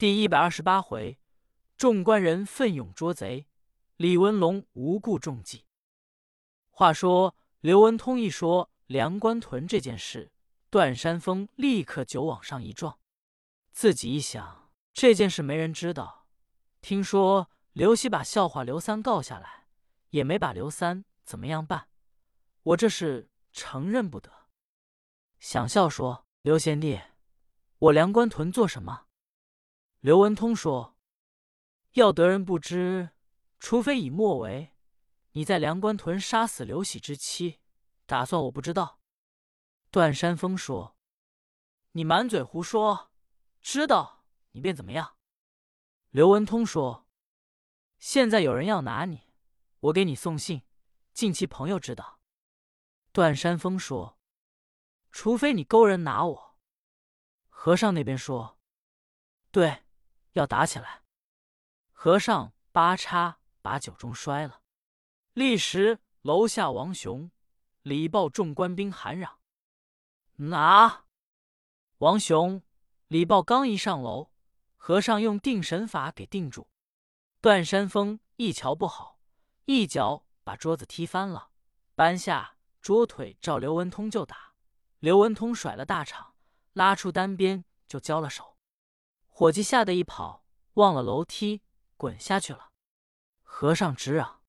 [0.00, 1.18] 第一百二十八回，
[1.76, 3.46] 众官人奋勇捉贼，
[3.98, 5.66] 李文龙无故中计。
[6.70, 10.32] 话说刘文通一说梁官屯这件事，
[10.70, 12.98] 段山峰立刻就往上一撞。
[13.72, 16.26] 自己一想，这件事没人知道。
[16.80, 19.66] 听说刘喜把笑话刘三告下来，
[20.08, 21.88] 也没把刘三怎么样办。
[22.62, 24.32] 我这是承认不得。
[25.38, 26.98] 想笑说：“刘贤弟，
[27.76, 29.08] 我梁官屯做什么？”
[30.00, 30.96] 刘文通说
[31.92, 33.10] ：“要得人不知，
[33.58, 34.74] 除非以莫为。
[35.32, 37.60] 你在梁关屯杀死刘喜之妻，
[38.06, 38.98] 打算我不知道？”
[39.92, 40.96] 段山峰说
[41.92, 43.12] ：“你满嘴胡说，
[43.60, 45.16] 知道你便怎么样？”
[46.08, 47.06] 刘文通说
[48.00, 49.34] ：“现在有人要拿你，
[49.80, 50.62] 我给你送信，
[51.12, 52.20] 近期朋友知道。”
[53.12, 54.18] 段山峰说
[55.12, 56.56] ：“除非你勾人拿我。”
[57.50, 58.58] 和尚那边说
[59.52, 59.82] ：“对。”
[60.32, 61.02] 要打起来，
[61.92, 64.62] 和尚八叉把酒盅摔了。
[65.32, 67.30] 立时楼下王雄、
[67.82, 69.38] 李豹众官兵喊嚷
[70.36, 71.04] ：“拿！”
[71.98, 72.62] 王雄、
[73.08, 74.30] 李豹刚一上楼，
[74.76, 76.68] 和尚用定神法给定住。
[77.40, 79.18] 段山峰一瞧不好，
[79.64, 81.50] 一脚把桌子踢翻了，
[81.94, 84.54] 搬下桌腿照刘文通就打。
[84.98, 86.34] 刘文通甩了大场，
[86.74, 88.49] 拉出单边就交了手。
[89.40, 91.62] 伙计吓得一跑，忘了楼梯，
[91.96, 92.72] 滚下去了。
[93.40, 94.42] 和尚直嚷：“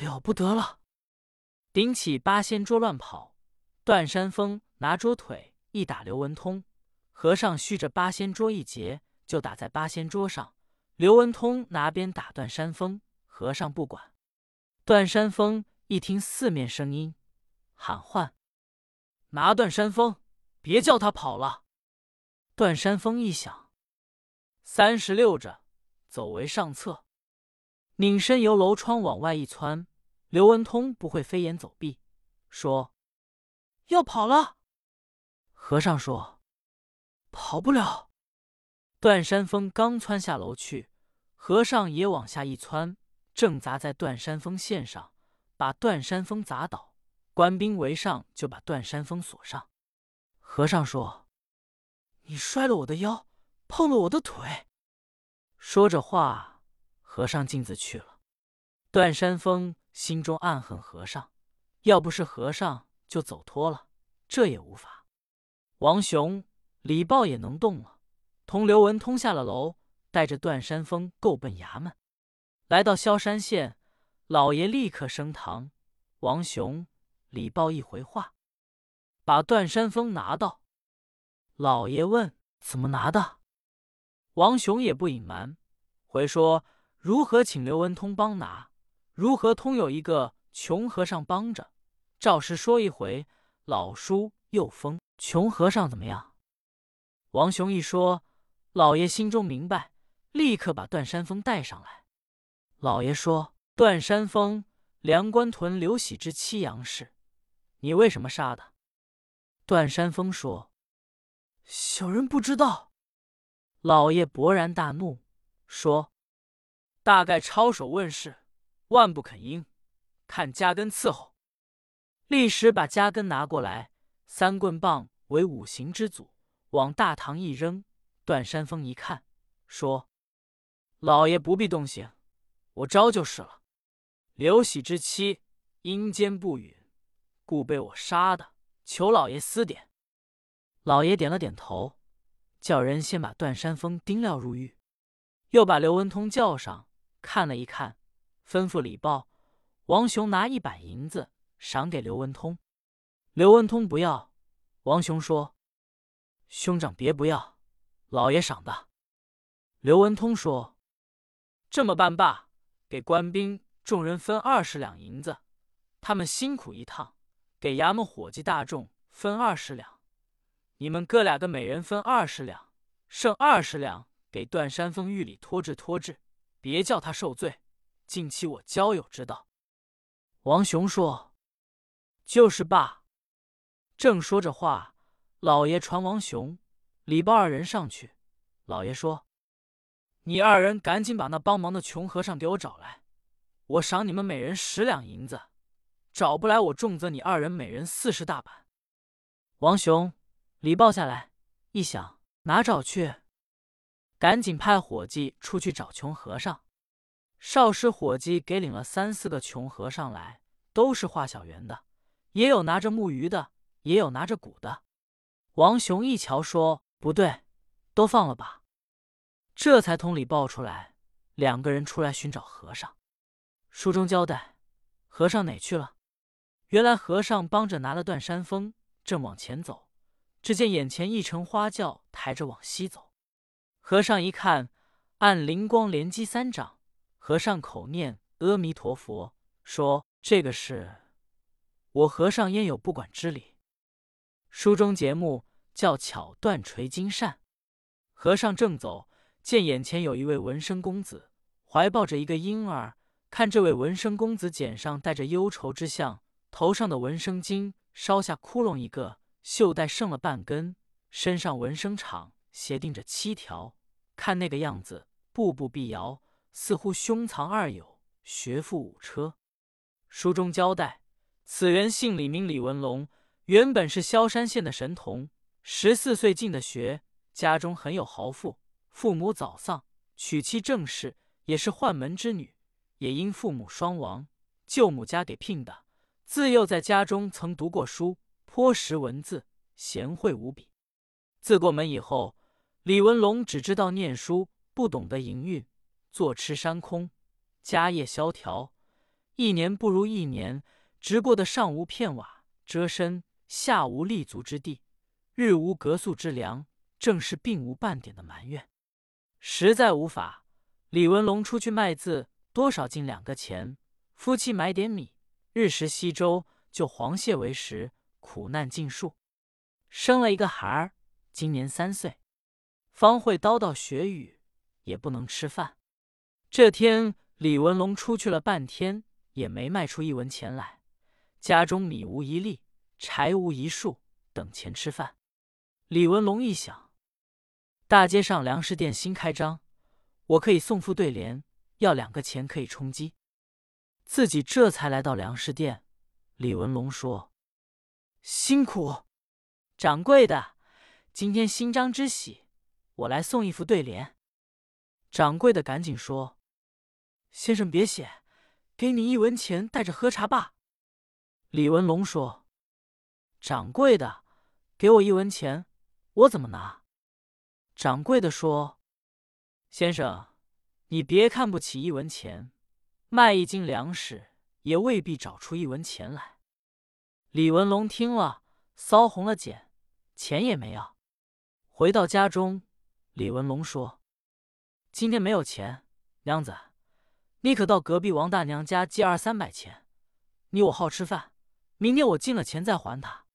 [0.00, 0.80] 了不得了！”
[1.72, 3.38] 顶起八仙桌乱跑。
[3.82, 6.62] 段山峰拿桌腿一打刘文通，
[7.10, 10.54] 和尚续着八仙桌一截，就打在八仙桌上。
[10.96, 14.12] 刘文通拿鞭打段山峰，和尚不管。
[14.84, 17.14] 段山峰一听四面声音，
[17.72, 18.34] 喊唤
[19.32, 20.16] ：“拿段山峰，
[20.60, 21.62] 别叫他跑了！”
[22.54, 23.69] 段山峰一想。
[24.72, 25.62] 三十六着，
[26.06, 27.04] 走为上策，
[27.96, 29.88] 拧身由楼窗往外一窜。
[30.28, 31.98] 刘文通不会飞檐走壁，
[32.48, 32.94] 说
[33.90, 34.58] ：“要跑了。”
[35.50, 36.40] 和尚说
[37.32, 38.12] ：“跑不了。”
[39.00, 40.88] 段山峰刚窜下楼去，
[41.34, 42.96] 和尚也往下一窜，
[43.34, 45.12] 正砸在段山峰线上，
[45.56, 46.94] 把段山峰砸倒。
[47.34, 49.68] 官兵围上，就把段山峰锁上。
[50.38, 51.26] 和尚说
[52.22, 53.26] ：“你摔了我的腰。”
[53.70, 54.66] 碰了我的腿，
[55.56, 56.60] 说着话，
[57.00, 58.18] 和尚径自去了。
[58.90, 61.30] 段山峰心中暗恨和尚，
[61.82, 63.86] 要不是和尚，就走脱了。
[64.26, 65.06] 这也无法。
[65.78, 66.44] 王雄、
[66.82, 68.00] 李豹也能动了，
[68.44, 69.76] 同刘文通下了楼，
[70.10, 71.96] 带着段山峰够奔衙门。
[72.66, 73.78] 来到萧山县，
[74.26, 75.70] 老爷立刻升堂。
[76.18, 76.86] 王雄、
[77.28, 78.34] 李豹一回话，
[79.24, 80.60] 把段山峰拿到。
[81.54, 83.38] 老爷问：“怎么拿的？”
[84.34, 85.56] 王雄也不隐瞒，
[86.06, 86.64] 回说
[86.98, 88.70] 如何请刘文通帮拿，
[89.12, 91.70] 如何通有一个穷和尚帮着，
[92.18, 93.26] 照实说一回。
[93.66, 96.34] 老叔又封穷和尚怎么样？
[97.32, 98.24] 王雄一说，
[98.72, 99.92] 老爷心中明白，
[100.32, 102.04] 立刻把段山峰带上来。
[102.78, 104.64] 老爷说：“段山峰，
[105.00, 107.12] 梁关屯刘喜之妻杨氏，
[107.80, 108.72] 你为什么杀的？”
[109.66, 110.72] 段山峰说
[111.64, 112.89] ：“小人不知道。”
[113.82, 115.20] 老爷勃然大怒，
[115.66, 116.12] 说
[117.02, 118.36] ：“大概抄手问世，
[118.88, 119.64] 万不肯应，
[120.26, 121.34] 看加根伺候。”
[122.28, 123.90] 立时把加根拿过来，
[124.26, 126.34] 三棍棒为五行之祖，
[126.70, 127.84] 往大堂一扔。
[128.26, 129.24] 段山峰一看，
[129.66, 130.10] 说
[131.00, 132.12] ：“老爷不必动刑，
[132.74, 133.62] 我招就是了。
[134.34, 135.40] 刘喜之妻
[135.82, 136.76] 阴间不允，
[137.46, 138.52] 故被我杀的，
[138.84, 139.88] 求老爷思点。”
[140.84, 141.96] 老爷点了点头。
[142.60, 144.76] 叫人先把段山峰钉了入狱，
[145.50, 146.86] 又把刘文通叫上
[147.22, 147.96] 看了一看，
[148.46, 149.28] 吩咐礼报
[149.86, 152.58] 王雄拿一百银子赏给刘文通。
[153.32, 154.32] 刘文通不要，
[154.82, 155.56] 王雄说
[156.48, 157.58] ：“兄长别不要，
[158.08, 158.88] 老爷赏的。”
[159.80, 160.76] 刘文通说
[161.70, 162.48] ：“这么办罢，
[162.88, 165.38] 给官兵众人分二十两银子，
[166.00, 167.14] 他们辛苦一趟，
[167.58, 169.99] 给衙门伙计大众分二十两。”
[170.82, 172.70] 你们哥俩个每人分二十两，
[173.06, 176.18] 剩二十两给段山峰狱里拖治拖治，
[176.58, 177.60] 别叫他受罪，
[178.06, 179.46] 尽弃我交友之道。
[180.44, 181.34] 王雄说
[182.24, 183.02] ：“就是罢。”
[183.98, 184.94] 正说着话，
[185.40, 186.56] 老爷传王雄、
[187.04, 188.12] 李豹二人上去。
[188.64, 189.26] 老爷说
[190.24, 193.02] ：“你二人赶紧把那帮忙的穷和尚给我找来，
[193.66, 195.42] 我赏你们每人十两银子。
[196.10, 198.64] 找不来，我重责你二人每人四十大板。”
[199.60, 200.10] 王雄。
[200.60, 201.30] 李豹下来
[201.72, 203.14] 一想，哪找去？
[204.18, 206.62] 赶紧派伙计出去找穷和尚。
[207.38, 210.42] 少师伙计给领了三四个穷和尚来，
[210.74, 211.84] 都是画小圆的，
[212.32, 213.52] 也有拿着木鱼的，
[213.82, 214.82] 也有拿着鼓的。
[215.54, 217.40] 王雄一瞧，说：“不对，
[217.94, 218.60] 都放了吧。”
[219.56, 220.94] 这才同里报出来，
[221.36, 222.98] 两个人出来寻找和尚。
[223.70, 224.56] 书中交代，
[225.08, 225.94] 和尚哪去了？
[226.68, 229.88] 原来和尚帮着拿了段山峰，正往前走，
[230.42, 233.10] 只见眼前一乘花轿抬着往西走。
[233.80, 234.70] 和尚一看，
[235.18, 236.78] 按灵光连击三掌。
[237.18, 240.96] 和尚口念阿弥陀佛，说：“这个是
[241.92, 243.56] 我和尚焉有不管之理？”
[244.48, 245.44] 书中节目
[245.74, 247.38] 叫巧断垂金扇。
[248.12, 249.08] 和尚正走，
[249.42, 251.30] 见眼前有一位文身公子，
[251.64, 252.96] 怀抱着一个婴儿。
[253.30, 256.20] 看这位文身公子，肩上带着忧愁之相，
[256.50, 260.76] 头上的纹生巾烧下窟窿一个，袖带剩了半根，
[261.10, 263.76] 身上纹身场斜钉着七条。
[264.16, 266.22] 看那个样子，步步必摇。
[266.52, 269.36] 似乎胸藏二友，学富五车。
[270.08, 271.00] 书中交代，
[271.44, 273.08] 此人姓李，名李文龙，
[273.44, 275.30] 原本是萧山县的神童，
[275.62, 277.02] 十四岁进的学，
[277.32, 278.58] 家中很有豪富，
[278.90, 279.84] 父母早丧，
[280.16, 282.54] 娶妻正室也是宦门之女，
[282.98, 284.26] 也因父母双亡，
[284.66, 285.84] 舅母家给聘的。
[286.24, 288.18] 自幼在家中曾读过书，
[288.52, 290.68] 颇识文字，贤惠无比。
[291.38, 292.34] 自过门以后，
[292.82, 295.64] 李文龙只知道念书，不懂得营运。
[296.10, 297.10] 坐吃山空，
[297.62, 298.72] 家业萧条，
[299.36, 300.64] 一年不如一年，
[300.98, 304.80] 直过得上无片瓦遮身，下无立足之地，
[305.36, 306.66] 日无隔宿之粮，
[306.98, 308.68] 正是并无半点的埋怨。
[309.38, 310.44] 实在无法，
[310.88, 313.76] 李文龙出去卖字，多少进两个钱，
[314.16, 315.12] 夫妻买点米，
[315.52, 319.16] 日食稀粥，就黄蟹为食，苦难尽数。
[319.88, 320.94] 生了一个孩儿，
[321.32, 322.18] 今年三岁，
[322.92, 324.38] 方会叨叨学语，
[324.84, 325.76] 也不能吃饭。
[326.48, 329.02] 这天，李文龙出去了半天，
[329.32, 330.80] 也没卖出一文钱来。
[331.40, 332.60] 家中米无一粒，
[332.98, 334.00] 柴无一束，
[334.32, 335.16] 等钱吃饭。
[335.88, 336.92] 李文龙一想，
[337.88, 339.60] 大街上粮食店新开张，
[340.26, 341.42] 我可以送副对联，
[341.78, 343.14] 要两个钱可以充饥。
[344.04, 345.84] 自己这才来到粮食店。
[346.36, 347.29] 李文龙说
[348.22, 349.04] ：“辛苦
[349.76, 350.56] 掌柜的，
[351.12, 352.44] 今天新张之喜，
[352.94, 354.16] 我来送一副对联。”
[355.10, 356.38] 掌柜的赶紧说。
[357.30, 358.22] 先生别写，
[358.76, 360.54] 给你一文钱，带着喝茶吧。
[361.50, 362.44] 李文龙说
[363.40, 364.24] ：“掌柜的，
[364.76, 365.66] 给我一文钱，
[366.12, 366.82] 我怎么拿？”
[367.76, 368.80] 掌柜的说
[369.70, 370.34] ：“先生，
[370.88, 372.50] 你别看不起一文钱，
[373.08, 374.32] 卖一斤粮食
[374.62, 376.38] 也未必找出一文钱来。”
[377.32, 378.42] 李文龙听了，
[378.74, 379.70] 骚红了眼，
[380.16, 380.96] 钱也没要。
[381.68, 382.62] 回到家中，
[383.12, 384.00] 李文龙说
[384.90, 385.84] ：“今天没有钱，
[386.24, 386.56] 娘子。”
[387.42, 389.86] 你可到隔壁王大娘家借二三百钱，
[390.50, 391.30] 你我好吃饭，
[391.76, 393.26] 明天我进了钱再还他。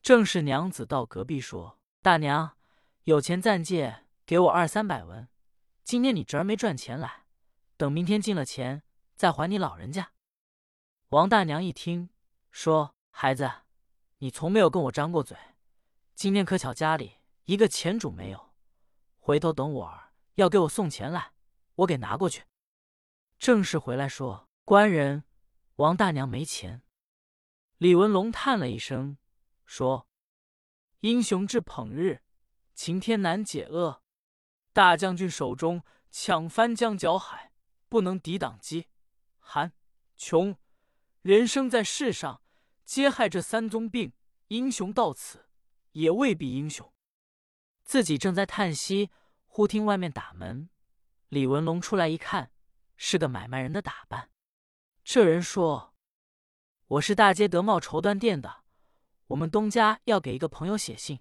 [0.00, 2.56] 正是娘子到隔壁说：“大娘
[3.02, 5.28] 有钱暂借，给我二三百文。
[5.84, 7.26] 今天你侄儿没赚钱来，
[7.76, 8.82] 等明天进了钱
[9.14, 10.12] 再还你老人家。”
[11.10, 12.08] 王大娘一听
[12.50, 13.48] 说：“孩子，
[14.18, 15.36] 你从没有跟我张过嘴，
[16.14, 18.52] 今天可巧家里一个钱主没有，
[19.18, 21.32] 回头等我儿要给我送钱来，
[21.76, 22.44] 我给拿过去。”
[23.38, 25.24] 正是回来说：“官人，
[25.76, 26.82] 王大娘没钱。”
[27.78, 29.18] 李文龙叹了一声，
[29.66, 30.08] 说
[31.00, 32.22] ：“英雄志捧日，
[32.74, 34.02] 晴天难解厄。
[34.72, 37.52] 大将军手中抢翻江搅海，
[37.88, 38.88] 不能抵挡饥、
[39.38, 39.72] 寒、
[40.16, 40.56] 穷。
[41.20, 42.40] 人生在世上，
[42.84, 44.12] 皆害这三宗病。
[44.48, 45.46] 英雄到此，
[45.92, 46.92] 也未必英雄。”
[47.84, 49.10] 自己正在叹息，
[49.46, 50.68] 忽听外面打门。
[51.28, 52.50] 李文龙出来一看。
[53.04, 54.30] 是个买卖人的打扮。
[55.02, 55.96] 这人说
[56.86, 58.62] ：“我是大街德茂绸缎店的，
[59.26, 61.18] 我们东家要给一个朋友写信，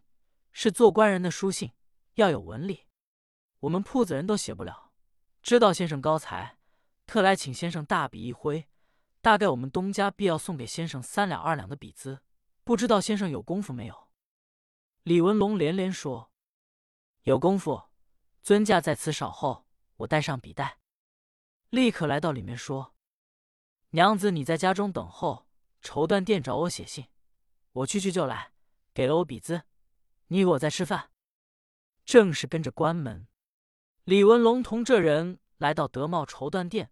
[0.51, 1.71] 是做官人的书信，
[2.13, 2.85] 要有文理。
[3.61, 4.91] 我们铺子人都写不了，
[5.41, 6.59] 知道先生高才，
[7.07, 8.69] 特来请先生大笔一挥。
[9.21, 12.21] 大概我们东家必要送给先生三两二两的笔资，
[12.63, 14.09] 不知道先生有功夫没有？”
[15.03, 16.31] 李文龙连连说
[17.23, 17.89] ：“有功夫，
[18.41, 19.65] 尊驾在此稍候，
[19.97, 20.79] 我带上笔袋。”
[21.69, 22.95] 立刻来到里面说
[23.91, 25.47] ：“娘子，你在家中等候，
[25.81, 27.07] 绸缎店找我写信，
[27.71, 28.51] 我去去就来。
[28.93, 29.63] 给了我笔资，
[30.27, 31.11] 你以为我在吃饭？
[32.03, 33.27] 正是跟着关门。”
[34.03, 36.91] 李文龙同这人来到德茂绸缎店，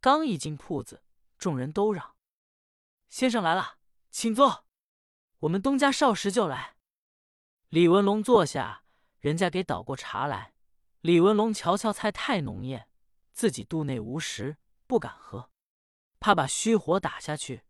[0.00, 1.02] 刚一进铺子，
[1.38, 2.16] 众人都让
[3.08, 3.78] ：“先生来了，
[4.10, 4.66] 请坐。
[5.40, 6.76] 我们东家少时就来。”
[7.70, 8.82] 李文龙坐下，
[9.20, 10.54] 人家给倒过茶来，
[11.00, 12.88] 李文龙瞧瞧菜太浓艳，
[13.32, 15.50] 自己肚内无食，不敢喝，
[16.18, 17.62] 怕把虚火打下去，